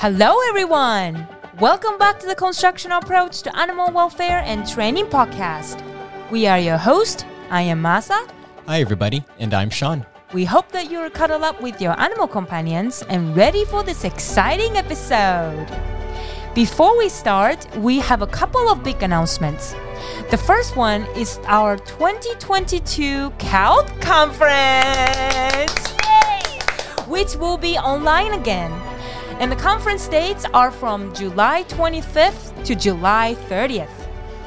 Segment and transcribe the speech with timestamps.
[0.00, 1.26] Hello, everyone.
[1.58, 5.82] Welcome back to the Constructional Approach to Animal Welfare and Training podcast.
[6.30, 7.26] We are your host.
[7.50, 8.30] I am Masa.
[8.66, 10.06] Hi, everybody, and I'm Sean.
[10.32, 14.76] We hope that you're cuddled up with your animal companions and ready for this exciting
[14.76, 15.66] episode.
[16.54, 19.74] Before we start, we have a couple of big announcements.
[20.30, 26.60] The first one is our 2022 CALT conference, Yay!
[27.06, 28.70] which will be online again.
[29.38, 33.88] And the conference dates are from July 25th to July 30th.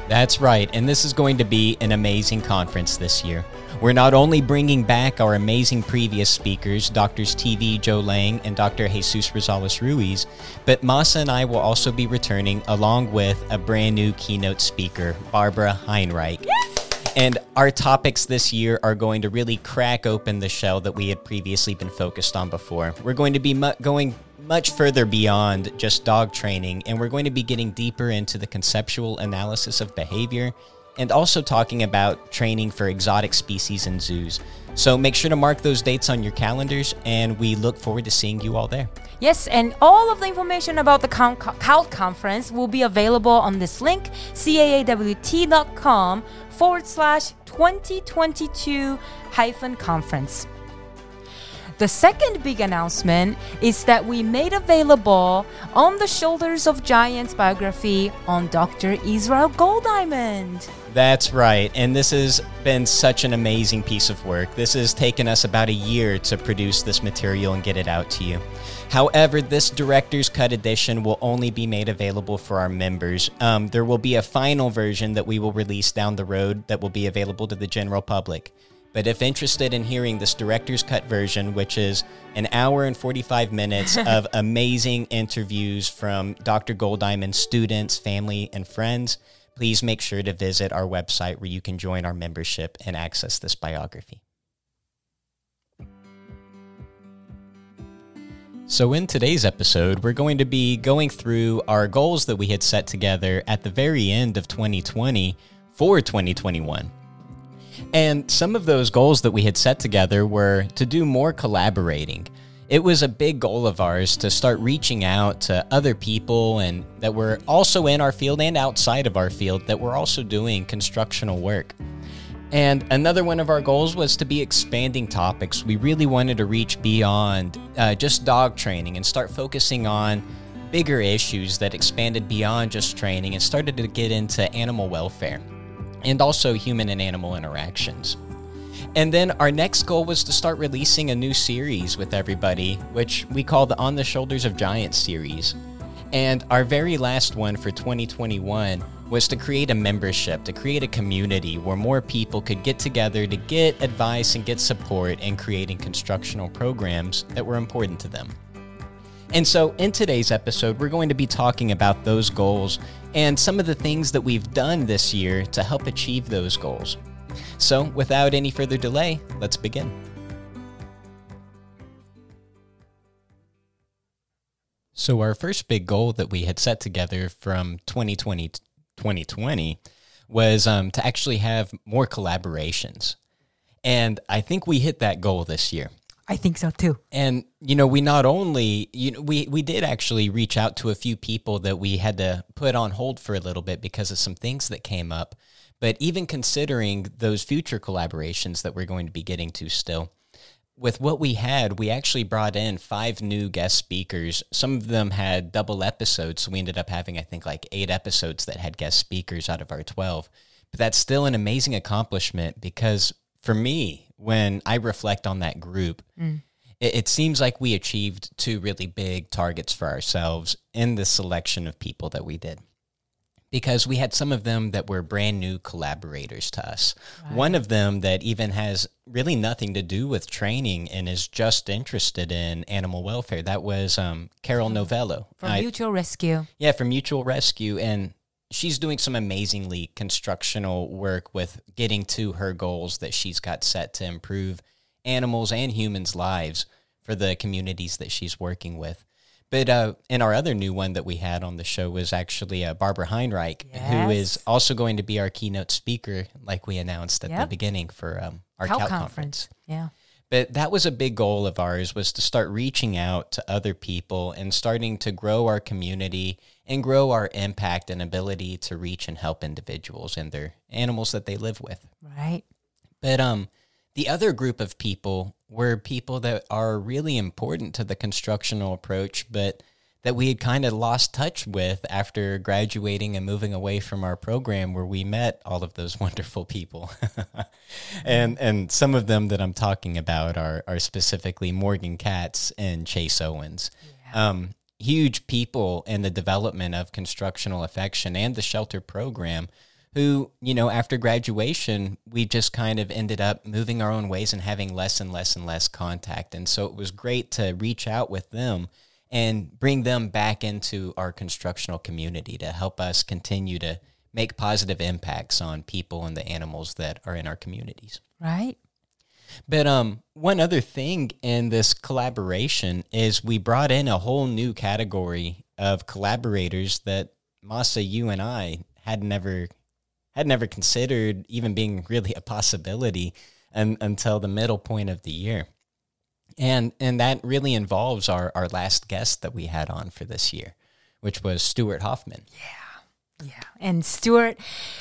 [0.08, 3.42] That's right, and this is going to be an amazing conference this year.
[3.80, 8.86] We're not only bringing back our amazing previous speakers, Doctors TV Joe Layng and Dr.
[8.86, 10.26] Jesus Rosales Ruiz,
[10.66, 15.16] but Masa and I will also be returning along with a brand new keynote speaker,
[15.32, 16.44] Barbara Heidenreich.
[16.44, 16.71] Yes!
[17.14, 21.08] And our topics this year are going to really crack open the shell that we
[21.08, 22.94] had previously been focused on before.
[23.02, 24.14] We're going to be mu- going
[24.46, 28.46] much further beyond just dog training, and we're going to be getting deeper into the
[28.46, 30.52] conceptual analysis of behavior
[30.98, 34.40] and also talking about training for exotic species in zoos.
[34.74, 38.10] So make sure to mark those dates on your calendars, and we look forward to
[38.10, 38.88] seeing you all there.
[39.20, 43.80] Yes, and all of the information about the CALT conference will be available on this
[43.80, 48.98] link, caawt.com forward slash 2022
[49.30, 50.46] hyphen conference.
[51.78, 58.12] The second big announcement is that we made available On the Shoulders of Giants biography
[58.26, 58.92] on Dr.
[59.04, 60.68] Israel Goldiamond.
[60.94, 61.70] That's right.
[61.74, 64.54] And this has been such an amazing piece of work.
[64.54, 68.10] This has taken us about a year to produce this material and get it out
[68.10, 68.40] to you.
[68.90, 73.30] However, this director's cut edition will only be made available for our members.
[73.40, 76.82] Um, there will be a final version that we will release down the road that
[76.82, 78.52] will be available to the general public.
[78.92, 83.50] But if interested in hearing this director's cut version, which is an hour and 45
[83.50, 86.74] minutes of amazing interviews from Dr.
[86.74, 89.16] Goldiamond's students, family, and friends,
[89.56, 93.38] please make sure to visit our website where you can join our membership and access
[93.38, 94.20] this biography.
[98.66, 102.62] So, in today's episode, we're going to be going through our goals that we had
[102.62, 105.36] set together at the very end of 2020
[105.72, 106.90] for 2021.
[107.92, 112.28] And some of those goals that we had set together were to do more collaborating.
[112.72, 116.86] It was a big goal of ours to start reaching out to other people and
[117.00, 120.64] that were also in our field and outside of our field that were also doing
[120.64, 121.74] constructional work.
[122.50, 125.66] And another one of our goals was to be expanding topics.
[125.66, 130.22] We really wanted to reach beyond uh, just dog training and start focusing on
[130.70, 135.42] bigger issues that expanded beyond just training and started to get into animal welfare
[136.04, 138.16] and also human and animal interactions.
[138.94, 143.26] And then our next goal was to start releasing a new series with everybody, which
[143.30, 145.54] we call the On the Shoulders of Giants series.
[146.12, 150.86] And our very last one for 2021 was to create a membership, to create a
[150.86, 155.78] community where more people could get together to get advice and get support in creating
[155.78, 158.28] constructional programs that were important to them.
[159.34, 162.78] And so, in today's episode, we're going to be talking about those goals
[163.14, 166.98] and some of the things that we've done this year to help achieve those goals.
[167.58, 169.90] So, without any further delay, let's begin.
[174.94, 178.60] So, our first big goal that we had set together from 2020 to
[178.96, 179.80] 2020
[180.28, 183.16] was um, to actually have more collaborations.
[183.84, 185.90] And I think we hit that goal this year.
[186.28, 186.98] I think so too.
[187.10, 190.90] And you know, we not only you know we we did actually reach out to
[190.90, 194.10] a few people that we had to put on hold for a little bit because
[194.10, 195.34] of some things that came up.
[195.82, 200.12] But even considering those future collaborations that we're going to be getting to still,
[200.76, 204.44] with what we had, we actually brought in five new guest speakers.
[204.52, 207.90] Some of them had double episodes, so we ended up having I think like 8
[207.90, 210.30] episodes that had guest speakers out of our 12.
[210.70, 213.12] But that's still an amazing accomplishment because
[213.42, 216.42] for me, when I reflect on that group, mm.
[216.78, 221.66] it, it, seems like we achieved two really big targets for ourselves in the selection
[221.66, 222.60] of people that we did.
[223.52, 226.96] Because we had some of them that were brand new collaborators to us.
[227.22, 227.34] Right.
[227.34, 231.68] One of them that even has really nothing to do with training and is just
[231.68, 233.42] interested in animal welfare.
[233.42, 235.28] That was um, Carol Novello.
[235.36, 236.46] From I, Mutual Rescue.
[236.58, 237.78] Yeah, from Mutual Rescue.
[237.78, 238.14] And
[238.50, 243.94] she's doing some amazingly constructional work with getting to her goals that she's got set
[243.94, 244.60] to improve
[245.04, 246.66] animals and humans' lives
[247.02, 249.04] for the communities that she's working with.
[249.52, 252.64] But uh, and our other new one that we had on the show was actually
[252.64, 253.92] uh, Barbara Heidenreich, yes.
[253.92, 257.40] who is also going to be our keynote speaker, like we announced at yep.
[257.42, 258.98] the beginning for um, our CALT conference.
[258.98, 259.48] conference.
[259.66, 259.88] Yeah.
[260.30, 263.74] But that was a big goal of ours was to start reaching out to other
[263.74, 269.06] people and starting to grow our community and grow our impact and ability to reach
[269.06, 271.86] and help individuals and their animals that they live with.
[272.00, 272.44] Right.
[273.02, 273.50] But um
[273.94, 279.30] the other group of people were people that are really important to the constructional approach,
[279.30, 279.62] but
[280.02, 284.16] that we had kind of lost touch with after graduating and moving away from our
[284.16, 286.90] program where we met all of those wonderful people.
[288.04, 292.86] and and some of them that I'm talking about are are specifically Morgan Katz and
[292.86, 293.70] Chase Owens.
[294.12, 294.28] Yeah.
[294.28, 299.48] Um, huge people in the development of constructional affection and the shelter program
[299.94, 304.32] who, you know, after graduation, we just kind of ended up moving our own ways
[304.32, 306.34] and having less and less and less contact.
[306.34, 308.68] And so it was great to reach out with them
[309.10, 313.78] and bring them back into our constructional community to help us continue to
[314.14, 318.00] make positive impacts on people and the animals that are in our communities.
[318.18, 318.56] Right.
[319.48, 324.54] But um, one other thing in this collaboration is we brought in a whole new
[324.54, 327.12] category of collaborators that
[327.44, 329.48] Masa, you and I had never
[330.14, 333.14] had never considered even being really a possibility
[333.52, 335.46] and, until the middle point of the year
[336.38, 340.32] and and that really involves our our last guest that we had on for this
[340.32, 340.54] year,
[341.00, 342.22] which was Stuart Hoffman.
[342.32, 342.58] Yeah.
[343.24, 344.36] Yeah, and Stuart,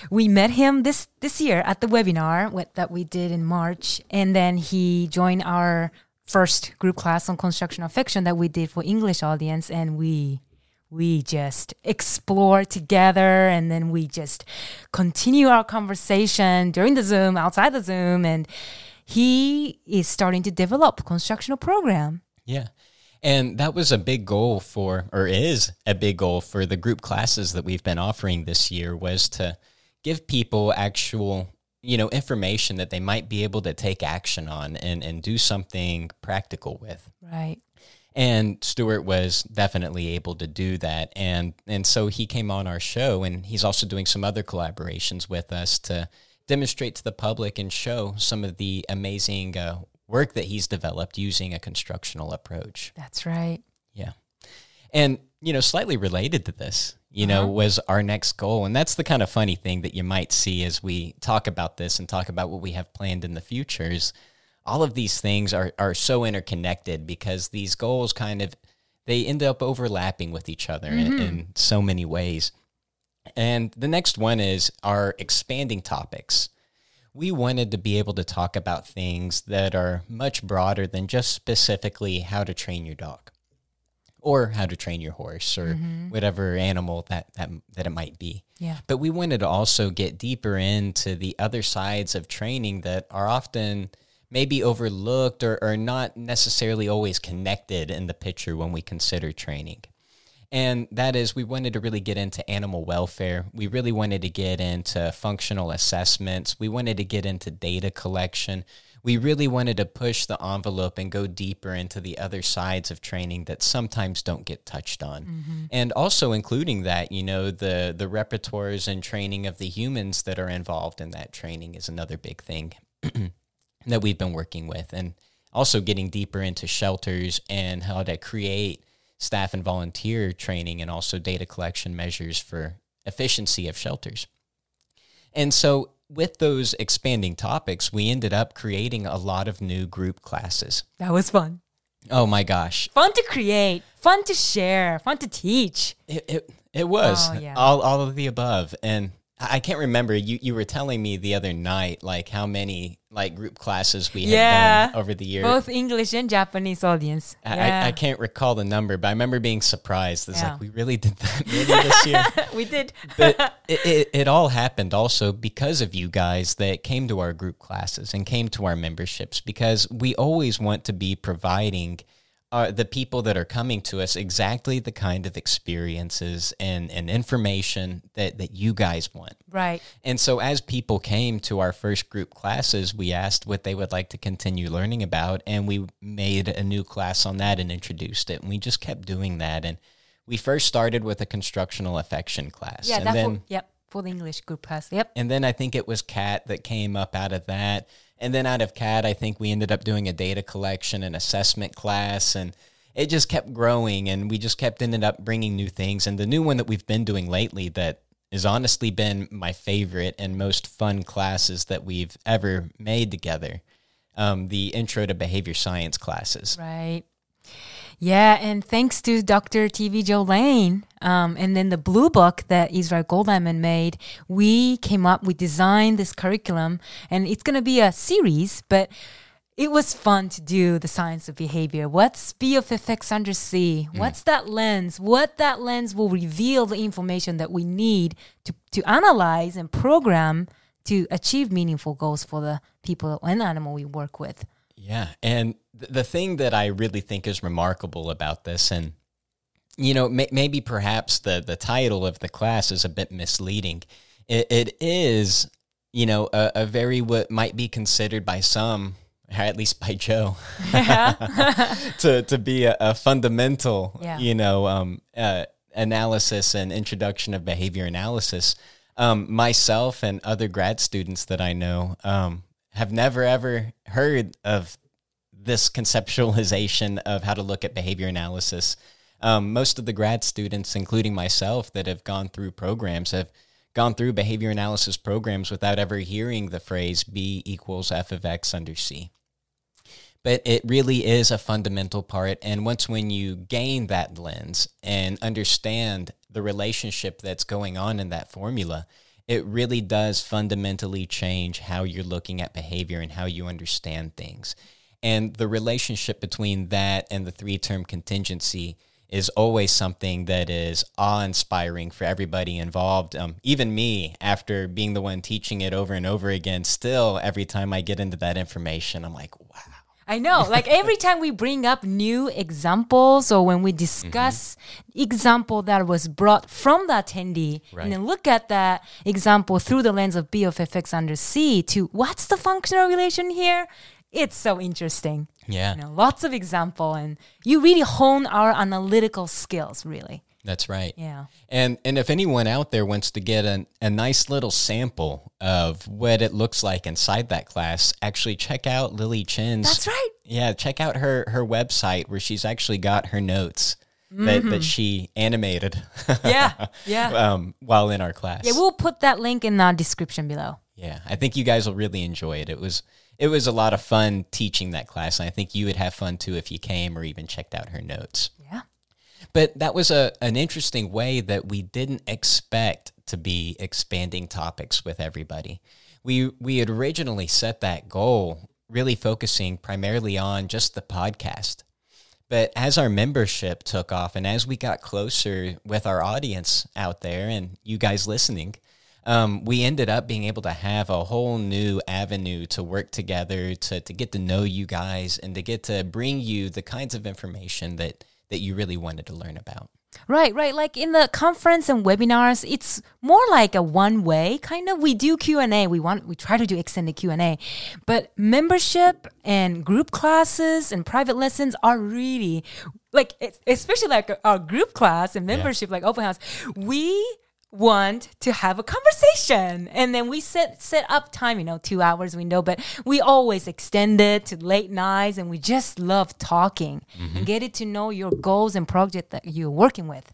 [0.09, 4.35] we met him this this year at the webinar that we did in March, and
[4.35, 5.91] then he joined our
[6.25, 10.39] first group class on constructional affection that we did for English audience, and we
[10.91, 14.45] we just explore together, and then we just
[14.91, 18.47] continue our conversation during the Zoom, outside the Zoom, and
[19.05, 22.21] he is starting to develop constructional program.
[22.45, 22.67] Yeah.
[23.23, 27.01] And that was a big goal for, or is a big goal for the group
[27.01, 29.57] classes that we've been offering this year was to
[30.03, 31.49] give people actual,
[31.81, 35.37] you know, information that they might be able to take action on and, and do
[35.37, 37.09] something practical with.
[37.21, 37.59] Right.
[38.13, 41.13] And Stuart was definitely able to do that.
[41.15, 45.29] And, and so he came on our show and he's also doing some other collaborations
[45.29, 46.09] with us to,
[46.51, 51.17] demonstrate to the public and show some of the amazing uh, work that he's developed
[51.17, 52.91] using a constructional approach.
[52.97, 53.59] That's right.
[53.93, 54.11] Yeah.
[54.93, 57.43] And, you know, slightly related to this, you uh-huh.
[57.43, 58.65] know, was our next goal.
[58.65, 61.77] And that's the kind of funny thing that you might see as we talk about
[61.77, 64.11] this and talk about what we have planned in the future is
[64.71, 68.55] all of these things are, are so interconnected because these goals kind of
[69.05, 71.13] they end up overlapping with each other mm-hmm.
[71.13, 72.53] in, in so many ways.
[73.35, 76.47] And the next one is our expanding topics.
[77.13, 81.33] We wanted to be able to talk about things that are much broader than just
[81.33, 83.29] specifically how to train your dog
[84.21, 86.09] or how to train your horse or mm-hmm.
[86.09, 88.45] whatever animal that, that that it might be.
[88.57, 88.77] Yeah.
[88.87, 93.27] But we wanted to also get deeper into the other sides of training that are
[93.27, 93.89] often
[94.31, 99.83] maybe overlooked or, or not necessarily always connected in the picture when we consider training
[100.51, 103.45] and that is we wanted to really get into animal welfare.
[103.53, 106.59] We really wanted to get into functional assessments.
[106.59, 108.65] We wanted to get into data collection.
[109.01, 112.99] We really wanted to push the envelope and go deeper into the other sides of
[112.99, 115.23] training that sometimes don't get touched on.
[115.23, 115.65] Mm-hmm.
[115.71, 120.37] And also including that, you know, the the repertoires and training of the humans that
[120.37, 122.73] are involved in that training is another big thing
[123.85, 125.13] that we've been working with and
[125.53, 128.83] also getting deeper into shelters and how to create
[129.17, 134.27] staff and volunteer training and also data collection measures for efficiency of shelters.
[135.33, 140.21] And so, with those expanding topics, we ended up creating a lot of new group
[140.21, 140.83] classes.
[140.97, 141.61] That was fun.
[142.09, 142.89] Oh my gosh.
[142.89, 145.95] Fun to create, fun to share, fun to teach.
[146.07, 147.53] It, it, it was oh, yeah.
[147.55, 148.75] all, all of the above.
[148.83, 149.11] And
[149.49, 150.15] I can't remember.
[150.15, 154.21] You you were telling me the other night like how many like group classes we
[154.21, 155.43] yeah, had done over the years.
[155.43, 157.35] Both English and Japanese audience.
[157.43, 157.83] I, yeah.
[157.83, 160.29] I, I, can't recall the number, but I remember being surprised.
[160.29, 160.51] It's yeah.
[160.51, 162.23] like we really did that really this year.
[162.55, 162.93] we did.
[163.17, 167.33] but it, it, it all happened also because of you guys that came to our
[167.33, 171.99] group classes and came to our memberships because we always want to be providing–
[172.51, 177.09] are the people that are coming to us exactly the kind of experiences and, and
[177.09, 179.35] information that, that you guys want.
[179.49, 179.81] Right.
[180.03, 183.91] And so as people came to our first group classes, we asked what they would
[183.91, 188.29] like to continue learning about and we made a new class on that and introduced
[188.29, 188.41] it.
[188.41, 189.63] And we just kept doing that.
[189.63, 189.77] And
[190.27, 192.89] we first started with a constructional affection class.
[192.89, 194.91] Yeah, and then, for, yep, for the English group class.
[194.91, 195.11] Yep.
[195.15, 197.87] And then I think it was CAT that came up out of that.
[198.21, 201.15] And then out of CAD, I think we ended up doing a data collection and
[201.15, 202.55] assessment class, and
[202.95, 204.07] it just kept growing.
[204.07, 206.07] And we just kept ended up bringing new things.
[206.07, 210.15] And the new one that we've been doing lately that has honestly been my favorite
[210.17, 213.61] and most fun classes that we've ever made together
[214.15, 216.57] um, the intro to behavior science classes.
[216.59, 217.03] Right.
[217.99, 219.67] Yeah, and thanks to Dr.
[219.67, 225.05] TV Joe Layng, um, and then the blue book that Israel Goldiamond made, we came
[225.05, 226.79] up, we designed this curriculum,
[227.09, 228.89] and it's going to be a series, but
[229.57, 231.87] it was fun to do the science of behavior.
[231.87, 233.89] What's B of FX under C?
[233.93, 234.99] What's that lens?
[234.99, 238.15] What that lens will reveal the information that we need
[238.45, 240.47] to, to analyze and program
[240.85, 244.45] to achieve meaningful goals for the people and animal we work with.
[244.75, 245.09] Yeah.
[245.21, 248.93] And th- the thing that I really think is remarkable about this, and,
[249.77, 253.83] you know, may- maybe perhaps the, the title of the class is a bit misleading.
[254.27, 255.49] it, it is,
[255.93, 258.95] you know, a, a very what might be considered by some
[259.29, 260.35] or at least by Joe,
[261.99, 264.17] to to be a, a fundamental, Yeah.
[264.19, 268.55] you know, um, uh, analysis and introduction of behavior analysis.
[268.97, 274.77] Um, myself and other grad students that I know um, have never ever heard of
[275.33, 278.75] this conceptualization of how to look at behavior analysis.
[279.21, 283.31] Um, most of the grad students, including myself, that have gone through programs have
[283.73, 288.53] gone through behavior analysis programs without ever hearing the phrase B equals F of X
[288.53, 289.11] under C.
[290.23, 292.37] But it really is a fundamental part.
[292.43, 298.09] And once when you gain that lens and understand the relationship that's going on in
[298.09, 298.85] that formula,
[299.27, 304.55] it really does fundamentally change how you're looking at behavior and how you understand things.
[305.01, 308.77] And the relationship between that and the three term contingency
[309.11, 313.15] is always something that is awe inspiring for everybody involved.
[313.15, 317.45] Um, even me, after being the one teaching it over and over again, still every
[317.45, 319.57] time I get into that information, I'm like, wow.
[320.07, 320.45] I know.
[320.49, 324.57] Like every time we bring up new examples or when we discuss
[324.93, 327.83] example that was brought from the attendee Right.
[327.83, 331.61] and then look at that example through the lens of B of FX under C
[331.63, 333.67] to what's the functional relation here?
[334.11, 335.27] It's so interesting.
[335.47, 340.23] Yeah, You know, lots of example and you really hone our analytical skills really.
[340.43, 340.93] that's right.
[340.97, 341.25] Yeah.
[341.49, 345.87] And and if anyone out there wants to get an, a nice little sample of
[345.87, 349.67] what it looks like inside that class, actually check out Lili Chin's.
[349.67, 350.09] That's right.
[350.25, 353.75] Yeah, check out her her website where she's actually got her notes
[354.11, 355.81] that, that she animated.
[356.25, 356.67] Yeah.
[356.85, 357.09] Yeah.
[357.33, 358.41] um, while in our class.
[358.45, 360.57] Yeah, we'll put that link in the description below.
[360.75, 362.49] Yeah, I think you guys will really enjoy it.
[362.49, 362.81] It was
[363.17, 365.93] it was a lot of fun teaching that class, and I think you would have
[365.93, 368.31] fun too if you came or even checked out her notes.
[368.39, 368.61] Yeah.
[369.33, 374.83] But that was a an interesting way that we didn't expect to be expanding topics
[374.83, 375.61] with everybody.
[376.03, 381.63] We we had originally set that goal really focusing primarily on just the podcast.
[382.29, 387.01] But as our membership took off and as we got closer with our audience out
[387.01, 388.55] there and you guys listening,
[389.05, 393.55] um, we ended up being able to have a whole new avenue to work together,
[393.55, 396.93] to, to get to know you guys, and to get to bring you the kinds
[396.93, 399.69] of information that, that you really wanted to learn about.
[400.07, 400.55] Right, right.
[400.55, 404.79] Like in the conference and webinars, it's more like a one way kind of.
[404.79, 405.67] We do Q and A.
[405.67, 407.37] We want we try to do extended Q and A,
[407.85, 412.43] but membership and group classes and private lessons are really
[412.93, 413.13] like
[413.45, 416.19] especially like our group class and membership, like open house.
[416.55, 417.17] We
[417.51, 419.67] want to have a conversation.
[419.69, 423.47] And then we set set up time you know two hours window but we always
[423.47, 427.23] extend it to late nights and we just love talking and mm-hmm.
[427.23, 430.09] getting to know your goals and project that you're working with.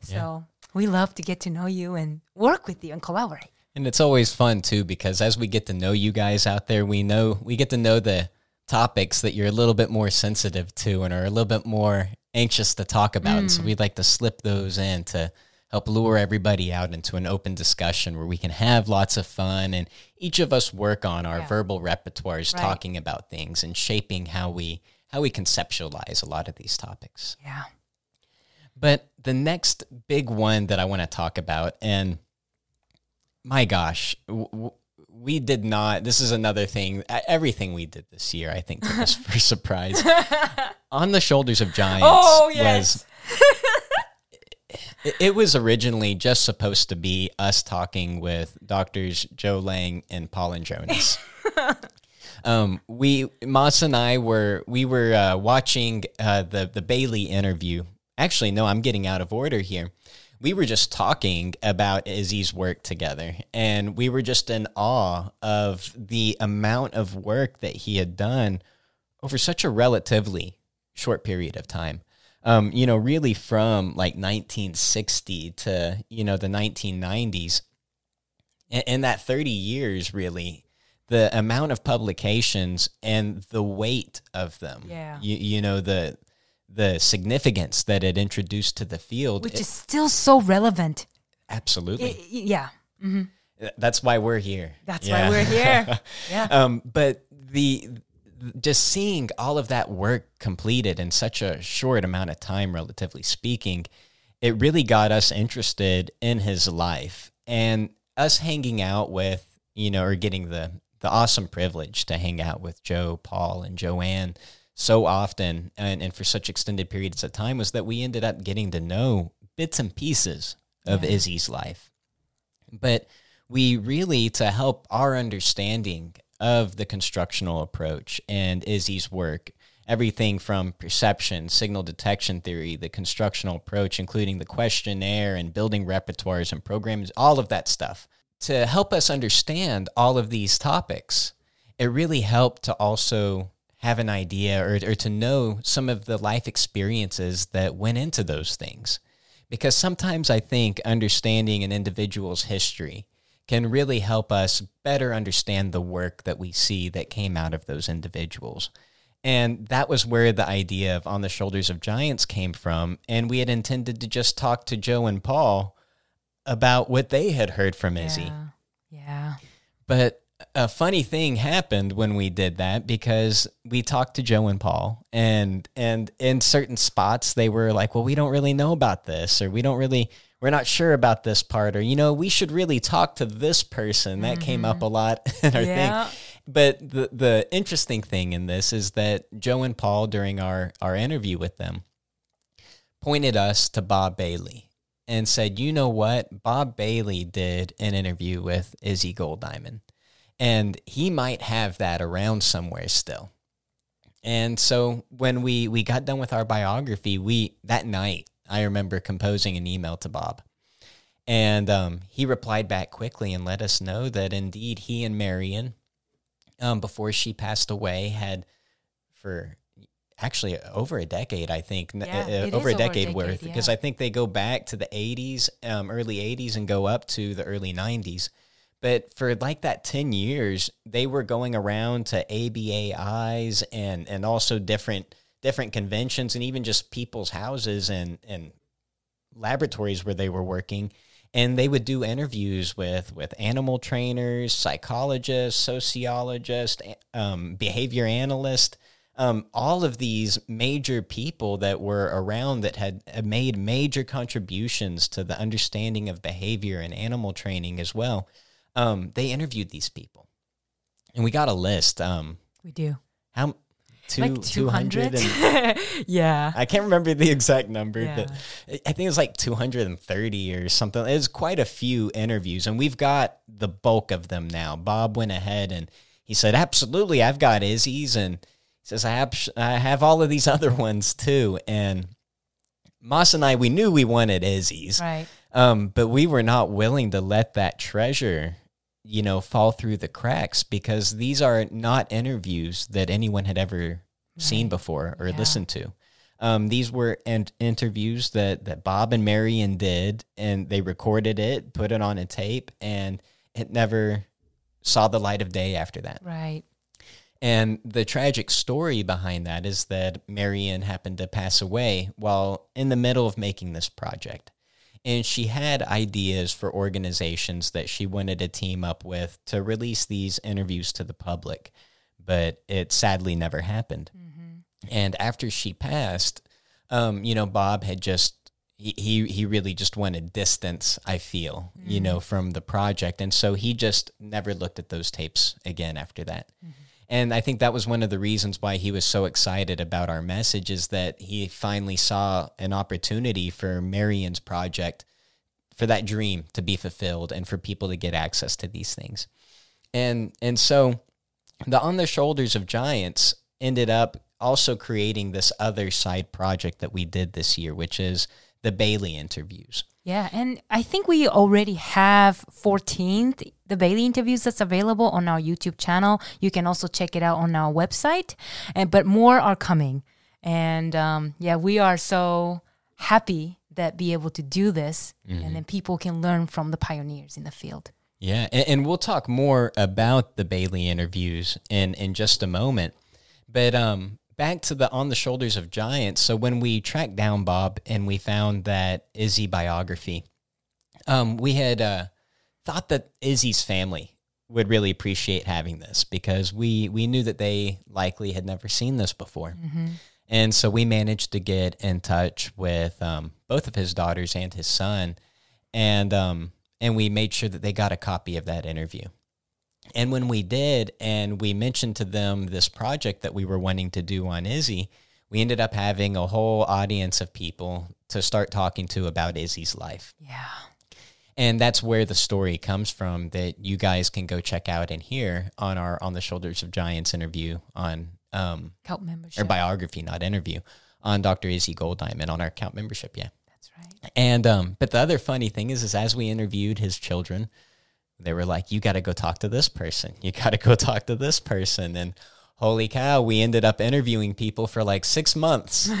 [0.00, 3.50] So we love to get to know you and work with you and collaborate.
[3.74, 6.86] And it's always fun too because as we get to know you guys out there,
[6.86, 8.30] we know we get to know the
[8.68, 12.08] topics that you're a little bit more sensitive to and are a little bit more
[12.34, 13.38] anxious to talk about.
[13.38, 13.66] And so mm.
[13.66, 15.32] we'd like to slip those in to
[15.70, 19.74] help lure everybody out into an open discussion where we can have lots of fun
[19.74, 21.46] and each of us work on our Yeah.
[21.48, 22.60] verbal repertoires Right.
[22.62, 24.80] talking about things and shaping how we
[25.12, 27.36] how we conceptualize a lot of these topics.
[27.42, 27.64] yeah
[28.76, 32.18] But the next big one that I want to talk about, and
[33.44, 34.72] my gosh, w- w-
[35.08, 36.04] we did not.
[36.04, 37.02] This is another thing.
[37.26, 40.02] Everything we did this year, I think, took us for surprise.
[40.92, 42.06] On the shoulders of giants.
[42.06, 43.04] Oh, yes.
[43.30, 43.54] Was,
[45.20, 50.52] it, was originally just supposed to be us talking with doctors Joe Layng and Paul
[50.52, 51.18] Andronis.
[52.44, 57.84] um, we Moss and I were we were uh, watching uh, the the Bailey interview.
[58.18, 59.90] Actually, no, I'm getting out of order here.
[60.40, 65.92] We were just talking about Izzy's work together, and we were just in awe of
[65.96, 68.60] the amount of work that he had done
[69.22, 70.58] over such a relatively
[70.94, 72.02] short period of time.
[72.46, 77.62] Um, you know, really from like 1960 to you know the 1990s
[78.70, 80.62] in, in that 30 years really
[81.08, 84.82] the amount of publications and the weight of them.
[84.88, 85.18] Yeah.
[85.20, 86.18] You, you know, the
[86.68, 89.44] the significance that it introduced to the field.
[89.44, 91.06] Which it- is still so relevant.
[91.48, 92.16] absolutely.
[92.30, 92.68] Yeah.
[93.78, 94.74] That's why we're here.
[94.84, 95.28] That's Yeah.
[95.28, 96.00] why we're here.
[96.30, 96.48] Yeah.
[96.50, 97.88] um, but the
[98.60, 103.22] just seeing all of that work completed in such a short amount of time, relatively
[103.22, 103.86] speaking,
[104.40, 110.04] it really got us interested in his life and us hanging out with, you know,
[110.04, 114.34] or getting the the awesome privilege to hang out with Joe, Paul, and Joanne
[114.74, 118.42] so often and, and for such extended periods of time was that we ended up
[118.42, 121.10] getting to know bits and pieces of Yeah.
[121.10, 121.90] Izzy's life.
[122.72, 123.06] But
[123.48, 129.50] we really, to help our understanding of the constructional approach and Izzy's work,
[129.88, 136.52] everything from perception, signal detection theory, the constructional approach, including the questionnaire and building repertoires
[136.52, 138.08] and programs, all of that stuff,
[138.40, 141.32] to help us understand all of these topics,
[141.78, 146.16] it really helped to also have an idea or, or to know some of the
[146.16, 148.98] life experiences that went into those things.
[149.48, 153.06] Because sometimes I think understanding an individual's history
[153.46, 157.66] can really help us better understand the work that we see that came out of
[157.66, 158.70] those individuals.
[159.22, 162.98] And that was where the idea of On the Shoulders of Giants came from.
[163.08, 165.76] And we had intended to just talk to Joe and Paul
[166.44, 168.22] about what they had heard from Izzy.
[168.22, 168.46] Yeah.
[168.90, 169.34] Yeah.
[169.86, 170.22] But
[170.54, 175.04] a funny thing happened when we did that because we talked to Joe and Paul
[175.12, 179.40] and and in certain spots they were like, "Well, we don't really know about this
[179.40, 180.10] or we don't really
[180.40, 183.62] we're not sure about this part or you know, we should really talk to this
[183.62, 184.84] person." That came up mm-hmm.
[184.84, 186.04] a lot in our Yeah.
[186.04, 186.18] thing.
[186.48, 190.94] But the the interesting thing in this is that Joe and Paul during our our
[190.94, 191.82] interview with them
[193.02, 194.68] pointed us to Bob Bailey
[195.08, 196.42] and said, "You know what?
[196.42, 199.80] Bob Bailey did an interview with Izzy Goldiamond,
[200.38, 203.32] and he might have that around somewhere still."
[204.22, 209.00] And so when we we got done with our biography, we that night I remember
[209.00, 210.42] composing an email to Bob,
[211.26, 215.74] and um, he replied back quickly and let us know that indeed he and Marian,
[216.60, 218.46] um, before she passed away, had
[219.14, 219.56] for
[220.18, 223.42] actually over a decade, I think, Yeah, uh, over a over a decade decade, worth,
[223.42, 223.74] because yeah.
[223.74, 227.34] I think they go back to the 80s, um, early 80s, and go up to
[227.34, 228.30] the early 90s.
[228.80, 234.58] But for like that 10 years, they were going around to ABAIs and, and also
[234.58, 235.14] different
[235.46, 238.50] different conventions and even just people's houses and, and
[239.32, 240.92] laboratories where they were working.
[241.32, 246.82] And they would do interviews with with animal trainers psychologists sociologists
[247.14, 248.76] um, behavior analysts
[249.16, 255.06] um, all of these major people that were around that had had made major contributions
[255.08, 258.28] to the understanding of behavior and animal training as well.
[258.74, 260.26] Um, they interviewed these people.
[261.14, 262.96] And we got a list um, We do.
[263.32, 263.54] how
[264.08, 265.12] two, like 200?
[265.12, 266.52] 200 and yeah.
[266.54, 268.16] I can't remember the exact number, Yeah.
[268.16, 268.30] but
[268.68, 271.06] I think it was like 230 or something.
[271.06, 274.76] It was quite a few interviews, and we've got the bulk of them now.
[274.76, 275.90] Bob went ahead and
[276.24, 280.28] he said, "Absolutely, I've got Izzy's," and he says, "I have I have all of
[280.30, 282.08] these other ones too." And
[283.00, 285.26] Moss and I, we knew we wanted Izzy's, Right.
[285.52, 288.56] um, but we were not willing to let that treasure,
[289.06, 294.02] you know, fall through the cracks because these are not interviews that anyone had ever
[294.38, 295.36] seen before or Yeah.
[295.38, 295.92] listened to.
[296.40, 301.72] Um, these were in- interviews that, that Bob and Marian did, and they recorded it,
[301.72, 303.22] put it on a tape, and
[303.54, 304.26] it never
[304.82, 306.20] saw the light of day after that.
[306.22, 306.62] Right.
[307.40, 312.88] And the tragic story behind that is that Marian happened to pass away while in
[312.88, 314.50] the middle of making this project.
[315.04, 320.04] And she had ideas for organizations that she wanted to team up with to release
[320.04, 321.70] these interviews to the public,
[322.24, 324.10] but it sadly never happened.
[324.16, 324.88] Mm-hmm.
[324.90, 326.46] And after she passed,
[326.90, 328.34] um, you know, Bob had just
[328.78, 332.22] he, he he really just wanted distance, I feel, you know, mm.
[332.22, 333.20] from the project.
[333.20, 336.48] And so he just never looked at those tapes again after that.
[336.64, 336.82] Mm-hmm.
[337.08, 340.10] And I think that was one of the reasons why he was so excited about
[340.10, 345.04] our message is that he finally saw an opportunity for Marian's project
[345.76, 349.28] for that dream to be fulfilled and for people to get access to these things.
[349.94, 351.00] And and so
[351.66, 356.92] the On the Shoulders of Giants ended up also creating this other side project that
[356.92, 358.26] we did this year, which is
[358.66, 359.84] the Bailey interviews.
[360.02, 365.40] Yeah, and I think we already have 14th the Bailey interviews that's available on our
[365.40, 366.20] YouTube channel.
[366.40, 368.34] You can also check it out on our website,
[368.74, 370.02] and but more are coming.
[370.42, 372.62] And um, yeah, we are so
[372.96, 377.36] happy that be able to do this, and then people can learn from the pioneers
[377.36, 377.92] in the field.
[378.18, 382.94] Yeah, and, and we'll talk more about the Bailey interviews in in just a moment.
[383.48, 386.20] But um, back to the on the shoulders of giants.
[386.20, 390.24] So when we tracked down Bob and we found that Izzy biography,
[391.06, 392.04] um, we had uh,
[392.64, 394.12] thought that Izzy's family
[394.48, 398.96] would really appreciate having this because we we knew that they likely had never seen
[398.96, 399.56] this before.
[400.28, 404.52] And so we managed to get in touch with um, both of his daughters and
[404.52, 405.16] his son,
[405.72, 409.04] and um, and we made sure that they got a copy of that interview.
[409.94, 413.90] And when we did, and we mentioned to them this project that we were wanting
[413.92, 414.90] to do on Izzy,
[415.30, 419.76] we ended up having a whole audience of people to start talking to about Izzy's
[419.76, 420.14] life.
[420.18, 420.44] Yeah.
[421.36, 425.02] And that's where the story comes from that you guys can go check out and
[425.02, 429.02] hear on our On the Shoulders of Giants interview on um Cult
[429.38, 430.60] or biography, not interview,
[431.02, 431.48] on Dr.
[431.48, 433.28] Izzy Gold Goldiamond on our account membership, yeah.
[433.48, 434.10] That's right.
[434.16, 437.48] And um, but the other funny thing is, is as we interviewed his children,
[438.18, 440.14] they were like, "You got to go talk to this person.
[440.22, 442.14] You got to go talk to this person." And
[442.56, 445.90] holy cow, we ended up interviewing people for like six months.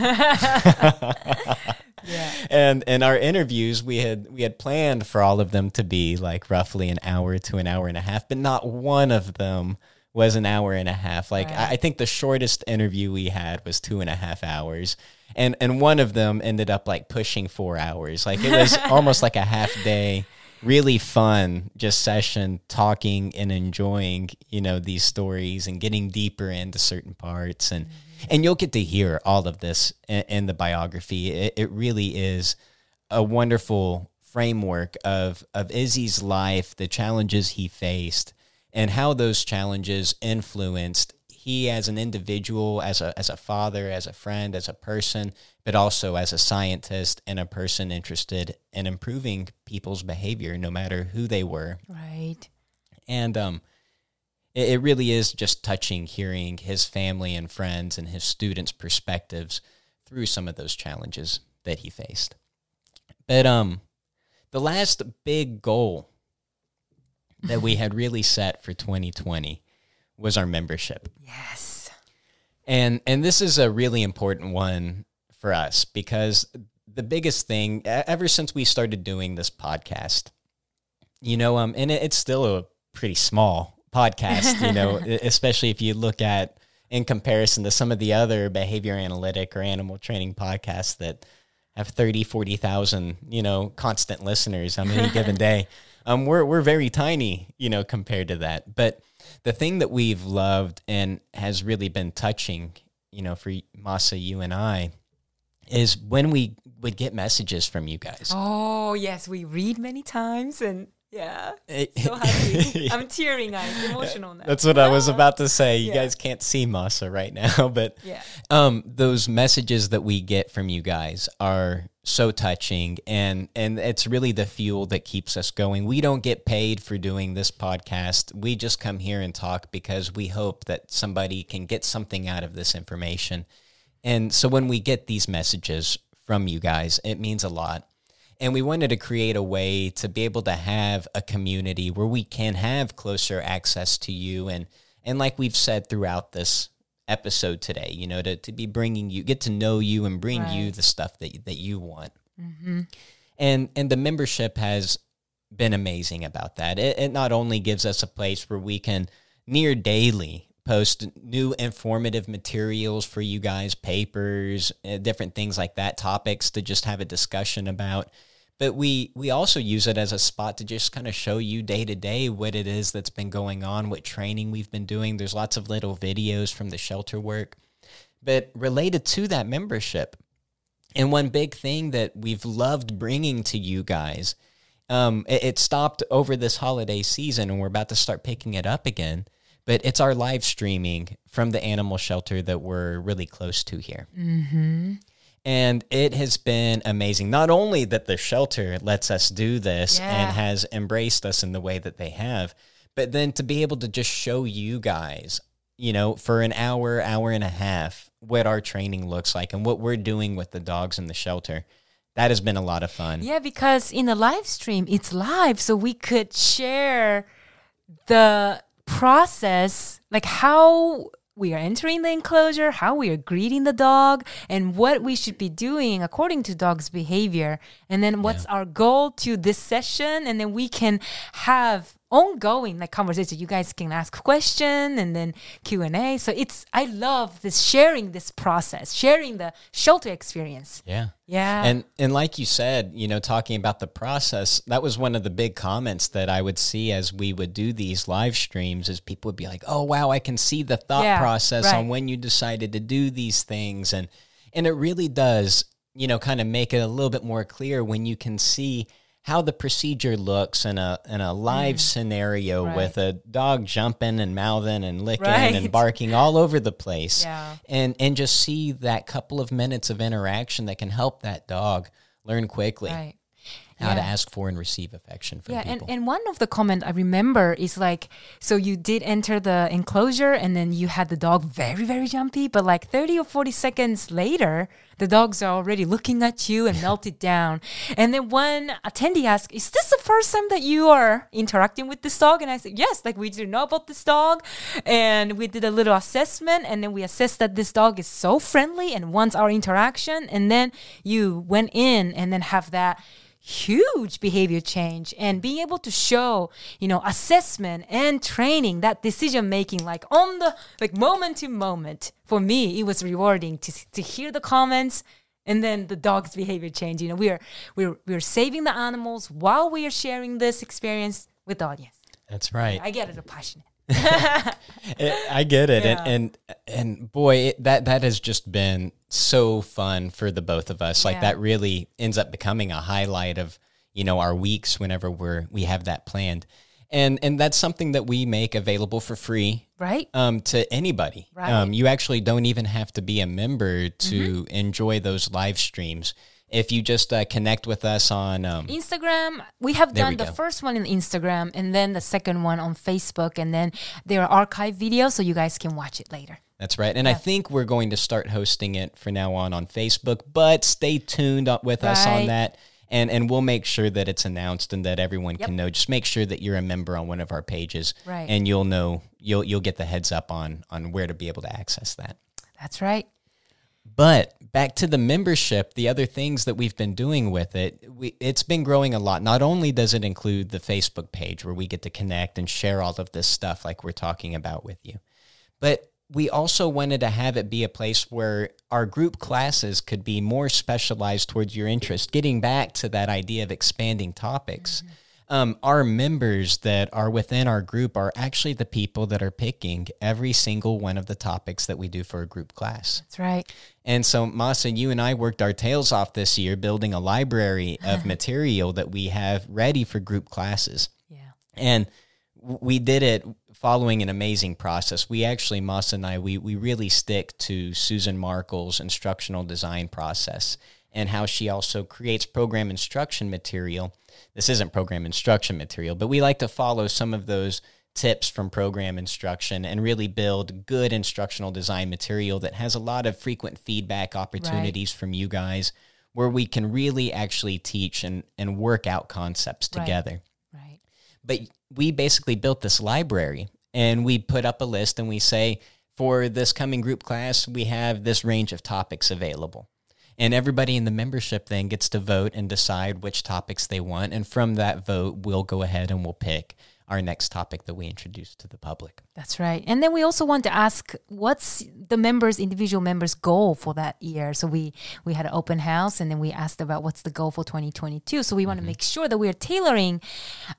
[2.08, 2.30] Yeah.
[2.50, 6.16] and in our interviews, we had we had planned for all of them to be
[6.16, 9.76] like roughly an hour to an hour and a half, but not one of them
[10.12, 11.32] was an hour and a half.
[11.32, 11.58] Like Right.
[11.58, 14.96] I, I think the shortest interview we had was two and a half hours,
[15.34, 18.24] and and one of them ended up like pushing four hours.
[18.24, 20.26] Like it was almost like a half day.
[20.66, 26.80] Really fun, just session talking and enjoying, you know, these stories and getting deeper into
[26.80, 28.26] certain parts, and mm-hmm.
[28.30, 31.30] and you'll get to hear all of this in, in the biography.
[31.30, 32.56] It, it really is
[33.12, 38.34] a wonderful framework of of Izzy's life, the challenges he faced,
[38.72, 44.08] and how those challenges influenced he as an individual, as a as a father, as
[44.08, 45.32] a friend, as a person,
[45.66, 51.08] but also as a scientist and a person interested in improving people's behavior, no matter
[51.12, 51.80] who they were.
[51.88, 52.48] Right.
[53.08, 53.60] And um,
[54.54, 59.60] it, it really is just touching hearing his family and friends and his students' perspectives
[60.06, 62.36] through some of those challenges that he faced.
[63.26, 63.80] But um,
[64.52, 66.10] the last big goal
[67.42, 69.60] that we had really set for 2020
[70.16, 71.08] was our membership.
[71.20, 71.90] Yes.
[72.68, 75.04] And and this is a really important one
[75.38, 76.46] for us because
[76.92, 80.30] the biggest thing ever since we started doing this podcast,
[81.20, 85.80] you know, um, and it, it's still a pretty small podcast, you know, especially if
[85.82, 86.58] you look at
[86.90, 91.26] in comparison to some of the other behavior analytic or animal training podcasts that
[91.76, 95.68] have 30, 40,000, you know, constant listeners on any given day.
[96.06, 98.74] Um, we're, we're very tiny, you know, compared to that.
[98.74, 99.00] But
[99.42, 102.72] the thing that we've loved and has really been touching,
[103.10, 104.92] you know, for Masa, you and I,
[105.70, 108.30] is when we would get messages from you guys.
[108.34, 111.52] Oh yes, we read many times and yeah.
[111.96, 112.90] So happy.
[112.92, 113.54] I'm tearing.
[113.54, 114.44] I'm emotional now.
[114.44, 115.78] That's what I was about to say.
[115.78, 115.94] You Yeah.
[116.02, 118.20] guys can't see Masa right now, but Yeah.
[118.50, 124.06] um, those messages that we get from you guys are so touching, and and it's
[124.06, 125.86] really the fuel that keeps us going.
[125.86, 128.34] We don't get paid for doing this podcast.
[128.34, 132.42] We just come here and talk because we hope that somebody can get something out
[132.44, 133.46] of this information.
[134.06, 137.88] And so when we get these messages from you guys, it means a lot.
[138.38, 142.06] And we wanted to create a way to be able to have a community where
[142.06, 144.48] we can have closer access to you.
[144.48, 144.68] And,
[145.02, 146.68] and like we've said throughout this
[147.08, 150.46] episode today, you know, to, to be bringing you, get to know you and bring
[150.50, 152.12] you the stuff that, that you want.
[152.40, 152.82] Mm-hmm.
[153.38, 155.00] And, and the membership has
[155.54, 156.78] been amazing about that.
[156.78, 159.08] It, it not only gives us a place where we can
[159.48, 165.96] near daily post new informative materials for you guys, papers, uh, different things like that,
[165.96, 168.10] topics to just have a discussion about.
[168.58, 171.62] But we we also use it as a spot to just kind of show you
[171.62, 175.16] day to day what it is that's been going on, what training we've been doing.
[175.16, 177.56] There's lots of little videos from the shelter work.
[178.22, 180.16] But related to that membership,
[180.96, 184.34] and one big thing that we've loved bringing to you guys,
[184.88, 188.66] um, it, it stopped over this holiday season, and we're about to start picking it
[188.66, 189.26] up again.
[189.66, 194.06] But it's our live streaming from the animal shelter that we're really close to here.
[194.16, 194.94] Mm-hmm.
[195.44, 197.30] And it has been amazing.
[197.30, 200.08] Not only that the shelter lets us do this Yeah.
[200.10, 202.54] and has embraced us in the way that they have,
[202.94, 205.40] but then to be able to just show you guys,
[205.76, 209.64] you know, for an hour, hour and a half, what our training looks like and
[209.64, 211.64] what we're doing with the dogs in the shelter.
[212.14, 213.22] That has been a lot of fun.
[213.22, 217.26] Yeah, because in the live stream, it's live, so we could share
[218.06, 224.26] the process, like how we are entering the enclosure, how we are greeting the dog,
[224.48, 227.58] and what we should be doing according to dog's behavior.
[227.90, 230.98] And then what's our goal to this session, and then we can
[231.32, 233.38] have ongoing like conversation.
[233.38, 236.18] You guys can ask question and then Q and A.
[236.18, 240.82] So it's I love this sharing this process, sharing the shelter experience.
[240.86, 241.08] Yeah.
[241.26, 241.64] Yeah.
[241.64, 245.24] And and like you said, you know, talking about the process, that was one of
[245.24, 249.00] the big comments that I would see as we would do these live streams is
[249.00, 251.76] people would be like, "Oh, wow, I can see the thought Yeah, process right.
[251.76, 254.08] on when you decided to do these things." And
[254.52, 255.64] and it really does,
[255.94, 258.86] you know, kind of make it a little bit more clear when you can see
[259.26, 262.68] how the procedure looks in a in a live scenario Mm.
[262.68, 262.76] Right.
[262.76, 265.52] with a dog jumping and mouthing and licking Right.
[265.54, 267.56] and barking all over the place Yeah.
[267.68, 271.88] and and just see that couple of minutes of interaction that can help that dog
[272.24, 273.14] learn quickly right.
[273.78, 275.92] How to ask for and receive affection from Yeah, and, people.
[275.94, 278.08] and one of the comment I remember is like,
[278.40, 282.48] so you did enter the enclosure and then you had the dog very, very jumpy,
[282.48, 286.80] but like 30 or 40 seconds later, the dogs are already looking at you and
[286.88, 287.60] melted down.
[287.98, 292.00] And then one attendee asked, is this the first time that you are interacting with
[292.00, 292.40] this dog?
[292.40, 294.42] And I said, yes, like we didn't know about this dog.
[294.86, 298.38] And we did a little assessment and then we assessed that this dog is so
[298.38, 300.28] friendly and wants our interaction.
[300.30, 300.72] And then
[301.04, 303.02] you went in and then have that
[303.46, 309.48] huge behavior change and being able to show you know assessment and training that decision
[309.48, 312.10] making like on the like moment to moment.
[312.24, 315.04] For me it was rewarding to to hear the comments
[315.46, 317.00] and then the dog's behavior change.
[317.00, 317.38] You know we are
[317.76, 321.94] we're we're saving the animals while we are sharing this experience with the audience.
[322.28, 322.80] That's right.
[322.82, 324.54] i get it passionate It-
[325.30, 326.02] I get it, Yeah.
[326.04, 330.70] and and and boy, it, that that has just been so fun for the both
[330.70, 331.04] of us.
[331.04, 331.20] Like Yeah.
[331.22, 333.58] that really ends up becoming a highlight of
[333.92, 336.46] you know our weeks whenever we're we have that planned,
[336.90, 341.28] and and that's something that we make available for free right um, to anybody.
[341.34, 341.46] Right.
[341.46, 341.54] Mm-hmm.
[341.54, 346.14] Um, you actually don't even have to be a member to enjoy those live streams.
[346.48, 350.26] If you just uh, connect with us on, um, Instagram, we have done we the
[350.26, 350.32] go.
[350.32, 353.72] first one in Instagram and then the second one on Facebook, and then
[354.04, 356.38] there are archive videos so you guys can watch it later.
[356.58, 356.96] that's right.
[356.96, 360.64] And I think we're going to start hosting it for now on on Facebook, but
[360.64, 362.56] stay tuned with us on that.
[362.88, 365.68] And, and we'll make sure that it's announced and that everyone can know.
[365.68, 368.26] Just make sure that you're a member on one of our pages, Right.
[368.30, 371.42] and you'll know you'll you'll get the heads up on on where to be able
[371.42, 372.16] to access that.
[372.60, 373.08] That's right.
[373.96, 378.14] But back to the membership, the other things that we've been doing with it, we,
[378.20, 379.22] it's been growing a lot.
[379.22, 382.82] Not only does it include the Facebook page where we get to connect and share
[382.82, 384.98] all of this stuff like we're talking about with you,
[385.60, 390.04] but we also wanted to have it be a place where our group classes could
[390.04, 394.82] be more specialized towards your interest, getting back to that idea of expanding topics.
[394.82, 394.92] Mm-hmm.
[395.28, 399.88] Um, our members that are within our group are actually the people that are picking
[400.00, 403.00] every single one of the topics that we do for a group class.
[403.00, 403.52] That's right.
[403.84, 407.78] And so, Masa, you and I worked our tails off this year building a library
[407.84, 410.90] of material that we have ready for group classes.
[411.08, 411.32] Yeah.
[411.54, 411.86] And
[412.40, 415.10] we did it following an amazing process.
[415.10, 420.56] We actually, Masa and I, we, we really stick to Susan Markle's instructional design process
[420.96, 423.94] and how she also creates program instruction material.
[424.34, 427.60] This isn't program instruction material, but we like to follow some of those
[427.94, 433.04] tips from program instruction and really build good instructional design material that has a lot
[433.04, 435.72] of frequent feedback opportunities from you guys
[436.14, 439.84] where we can really actually teach and, and work out concepts Right.
[439.84, 440.20] together
[440.52, 440.80] Right.
[441.24, 441.40] but
[441.74, 445.60] we basically built this library and we put up a list and we say
[445.96, 449.68] for this coming group class we have this range of topics available
[450.18, 454.12] and everybody in the membership then gets to vote and decide which topics they want
[454.12, 456.56] and from that vote we'll go ahead and we'll pick
[456.88, 459.64] our next topic that we introduce to the public That's right.
[459.66, 464.00] And then we also want to ask what's the members, individual members' goal for that
[464.00, 464.34] year.
[464.34, 464.72] So we
[465.04, 468.22] we had an open house, and then we asked about what's the goal for 2022.
[468.22, 470.00] So we want to make sure that we are tailoring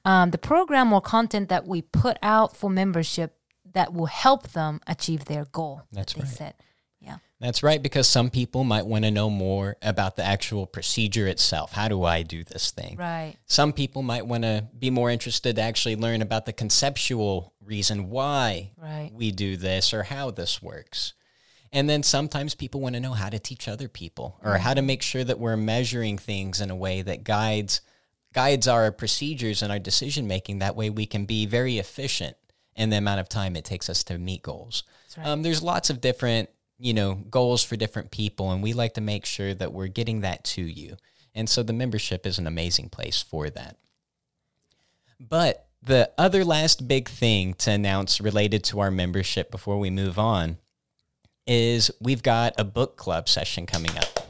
[0.04, 3.36] um, the program or content that we put out for membership
[3.74, 5.84] that will help them achieve their goal.
[5.92, 6.38] That's that they right.
[6.38, 6.62] set.
[7.40, 11.72] That's right, because some people might want to know more about the actual procedure itself.
[11.72, 12.96] How do I do this thing?
[12.98, 13.36] Right.
[13.46, 18.10] Some people might want to be more interested to actually learn about the conceptual reason
[18.10, 19.12] why Right.
[19.14, 21.14] we do this or how this works.
[21.72, 24.82] And then sometimes people want to know how to teach other people or how to
[24.82, 27.82] make sure that we're measuring things in a way that guides
[28.34, 30.60] guides our procedures and our decision making.
[30.60, 32.38] That way we can be very efficient
[32.76, 34.84] in the amount of time it takes us to meet goals.
[35.18, 35.28] Right.
[35.28, 39.02] Um, there's lots of different, you know, goals for different people, and we like to
[39.02, 40.98] make sure that we're getting that to you.
[41.34, 43.78] And so the membership is an amazing place for that.
[45.20, 50.20] But the other last big thing to announce related to our membership before we move
[50.20, 50.58] on
[51.46, 54.27] is we've got a book club session coming up.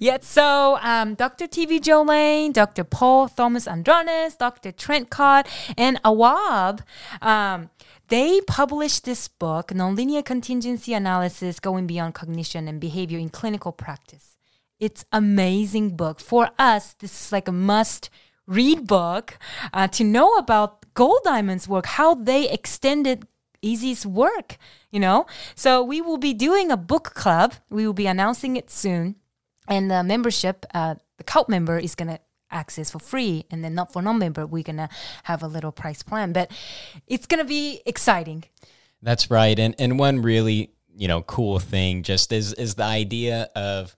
[0.00, 1.46] Yet, so um, Dr.
[1.46, 2.84] TV Joe Layng, Dr.
[2.84, 4.72] Paul Thomas Andronis, Dr.
[4.72, 6.80] Trent Codd, and Awab.
[7.20, 7.70] Um,
[8.08, 14.36] they published this book, Nonlinear Contingency Analysis Going Beyond Cognition and Behavior in Clinical Practice.
[14.78, 16.20] It's amazing book.
[16.20, 18.10] For us, this is like a must
[18.46, 19.38] read book
[19.72, 23.26] uh, to know about Goldiamond's work, how they extended
[23.62, 24.58] Izzy's work,
[24.92, 25.26] you know?
[25.56, 27.54] So we will be doing a book club.
[27.70, 29.16] We will be announcing it soon.
[29.66, 33.46] And the membership, uh, the cult member is going to access for free.
[33.50, 34.88] And then not for non-member, we're going to
[35.24, 36.32] have a little price plan.
[36.32, 36.52] But
[37.06, 38.44] it's going to be exciting.
[39.00, 39.58] That's right.
[39.58, 43.96] And, and one really, you know, cool thing just is, is the idea of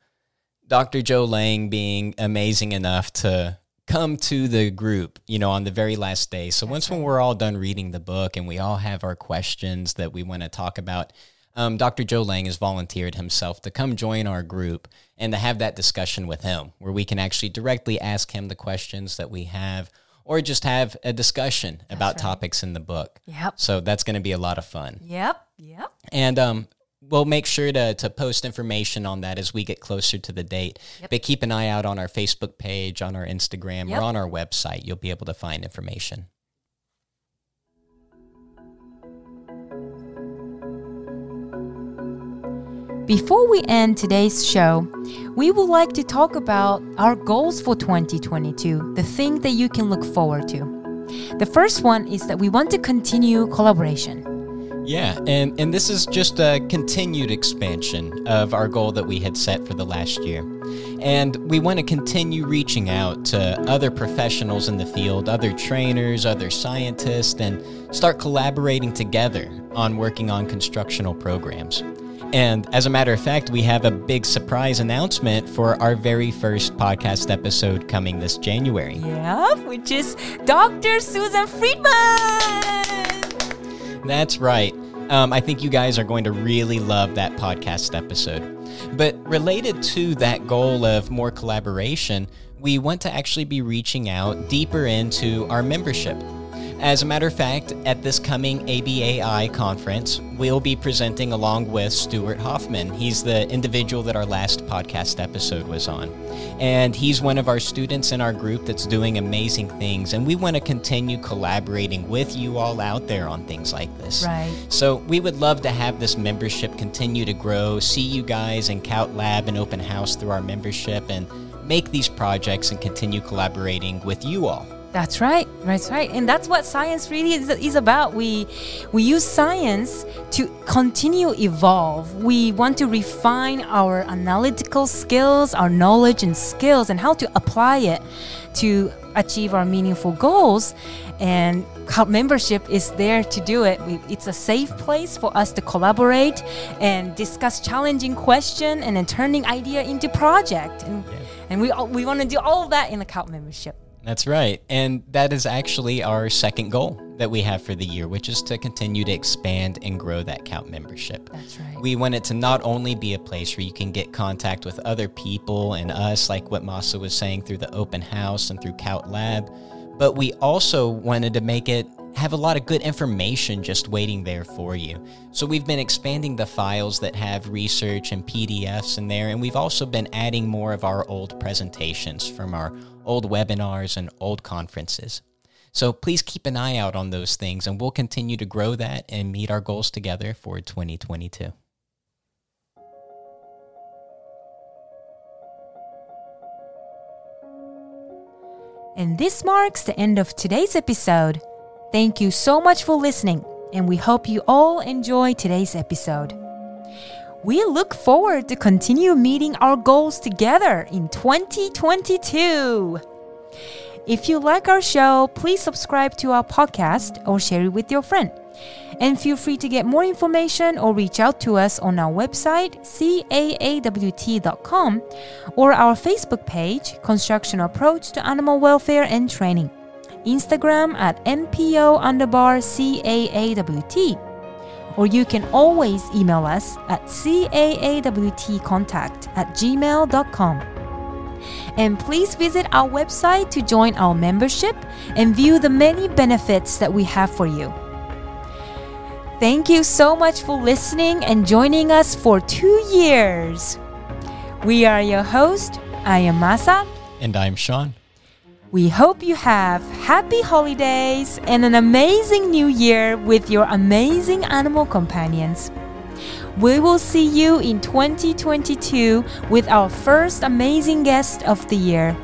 [0.66, 1.02] Dr.
[1.02, 5.96] Joe Layng being amazing enough to come to the group, you know, on the very
[5.96, 6.50] last day.
[6.50, 6.96] So That's once right.
[6.96, 10.22] when we're all done reading the book and we all have our questions that we
[10.22, 11.12] want to talk about,
[11.56, 12.02] um, Dr.
[12.02, 16.26] Joe Layng has volunteered himself to come join our group and to have that discussion
[16.26, 19.90] with him where we can actually directly ask him the questions that we have
[20.24, 22.18] or just have a discussion that's about right.
[22.18, 23.20] topics in the book.
[23.26, 23.54] Yep.
[23.56, 24.98] So that's going to be a lot of fun.
[25.02, 25.46] Yep.
[25.58, 25.92] Yep.
[26.10, 26.68] And um,
[27.10, 30.44] we'll make sure to, to post information on that as we get closer to the
[30.44, 30.78] date.
[31.00, 31.10] Yep.
[31.10, 33.98] But keep an eye out on our Facebook page, on our Instagram, yep.
[33.98, 34.84] or on our website.
[34.84, 36.26] You'll be able to find information.
[43.06, 44.90] Before we end today's show,
[45.36, 49.90] we would like to talk about our goals for 2022, the thing that you can
[49.90, 50.58] look forward to.
[51.38, 54.33] The first one is that we want to continue collaboration.
[54.84, 59.36] Yeah, and, and this is just a continued expansion of our goal that we had
[59.36, 60.40] set for the last year.
[61.00, 66.26] And we want to continue reaching out to other professionals in the field, other trainers,
[66.26, 71.82] other scientists, and start collaborating together on working on constructional programs.
[72.32, 76.32] And as a matter of fact, we have a big surprise announcement for our very
[76.32, 78.96] first podcast episode coming this January.
[78.96, 80.98] Yeah, which is Dr.
[80.98, 82.83] Susan Friedman.
[84.06, 84.74] That's right.
[85.10, 88.50] Um, I think you guys are going to really love that podcast episode.
[88.96, 94.48] But related to that goal of more collaboration, we want to actually be reaching out
[94.48, 96.16] deeper into our membership.
[96.80, 101.92] As a matter of fact, at this coming ABAI conference, we'll be presenting along with
[101.92, 102.92] Stuart Hoffman.
[102.92, 106.10] He's the individual that our last podcast episode was on.
[106.60, 110.12] And he's one of our students in our group that's doing amazing things.
[110.12, 114.24] And we want to continue collaborating with you all out there on things like this.
[114.24, 114.54] Right.
[114.68, 118.82] So we would love to have this membership continue to grow, see you guys in
[118.82, 121.26] Cout Lab and Open House through our membership, and
[121.66, 124.66] make these projects and continue collaborating with you all.
[124.94, 125.48] That's right.
[125.64, 126.08] That's right.
[126.12, 128.14] And that's what science really is, is about.
[128.14, 128.46] We
[128.92, 132.22] we use science to continue evolve.
[132.22, 137.78] We want to refine our analytical skills, our knowledge and skills and how to apply
[137.78, 138.02] it
[138.62, 140.76] to achieve our meaningful goals.
[141.18, 143.80] And cult membership is there to do it.
[143.88, 146.40] We, it's a safe place for us to collaborate
[146.80, 150.84] and discuss challenging question and then turning idea into project.
[150.84, 151.18] And, yeah.
[151.50, 153.74] and we, we want to do all of that in the COUT membership.
[154.04, 154.62] That's right.
[154.68, 158.42] And that is actually our second goal that we have for the year, which is
[158.42, 161.30] to continue to expand and grow that COUT membership.
[161.32, 161.80] That's right.
[161.80, 164.78] We want it to not only be a place where you can get contact with
[164.80, 168.74] other people and us, like what Masa was saying through the open house and through
[168.74, 169.50] COUT Lab,
[169.96, 171.86] but we also wanted to make it
[172.16, 175.04] have a lot of good information just waiting there for you.
[175.32, 179.56] So we've been expanding the files that have research and PDFs in there, and we've
[179.56, 182.72] also been adding more of our old presentations from our
[183.04, 185.22] old webinars and old conferences.
[185.72, 189.04] So please keep an eye out on those things, and we'll continue to grow that
[189.08, 191.52] and meet our goals together for 2022.
[198.96, 201.42] And this marks the end of today's episode.
[201.90, 206.43] Thank you so much for listening, and we hope you all enjoy today's episode.
[207.44, 212.98] We look forward to continue meeting our goals together in 2022.
[214.06, 218.00] If you like our show, please subscribe to our podcast or share it with your
[218.00, 218.30] friend.
[218.98, 222.80] And feel free to get more information or reach out to us on our website,
[223.60, 225.02] caawt.com,
[225.56, 229.70] or our Facebook page, Constructional Approach to Animal Welfare and Training.
[230.24, 234.33] Instagram at MPO underbar CAAWT.
[234.96, 240.60] Or you can always email us at caawtcontact at gmail.com.
[241.76, 244.76] And please visit our website to join our membership
[245.16, 247.72] and view the many benefits that we have for you.
[249.40, 253.78] Thank you so much for listening and joining us for two years.
[254.64, 255.80] We are your host.
[256.04, 256.86] I am Masa.
[257.20, 257.94] And I'm Sean.
[258.74, 264.84] We hope you have happy holidays and an amazing new year with your amazing animal
[264.84, 265.70] companions.
[266.58, 272.16] We will see you in 2022 with our first amazing guest of the year,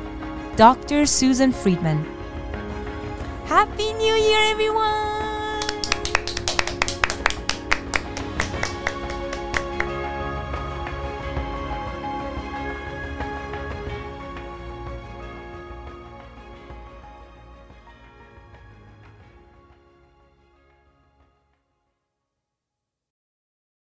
[0.57, 1.05] Dr.
[1.05, 2.03] Susan Friedman.
[3.45, 5.30] Happy New Year, everyone!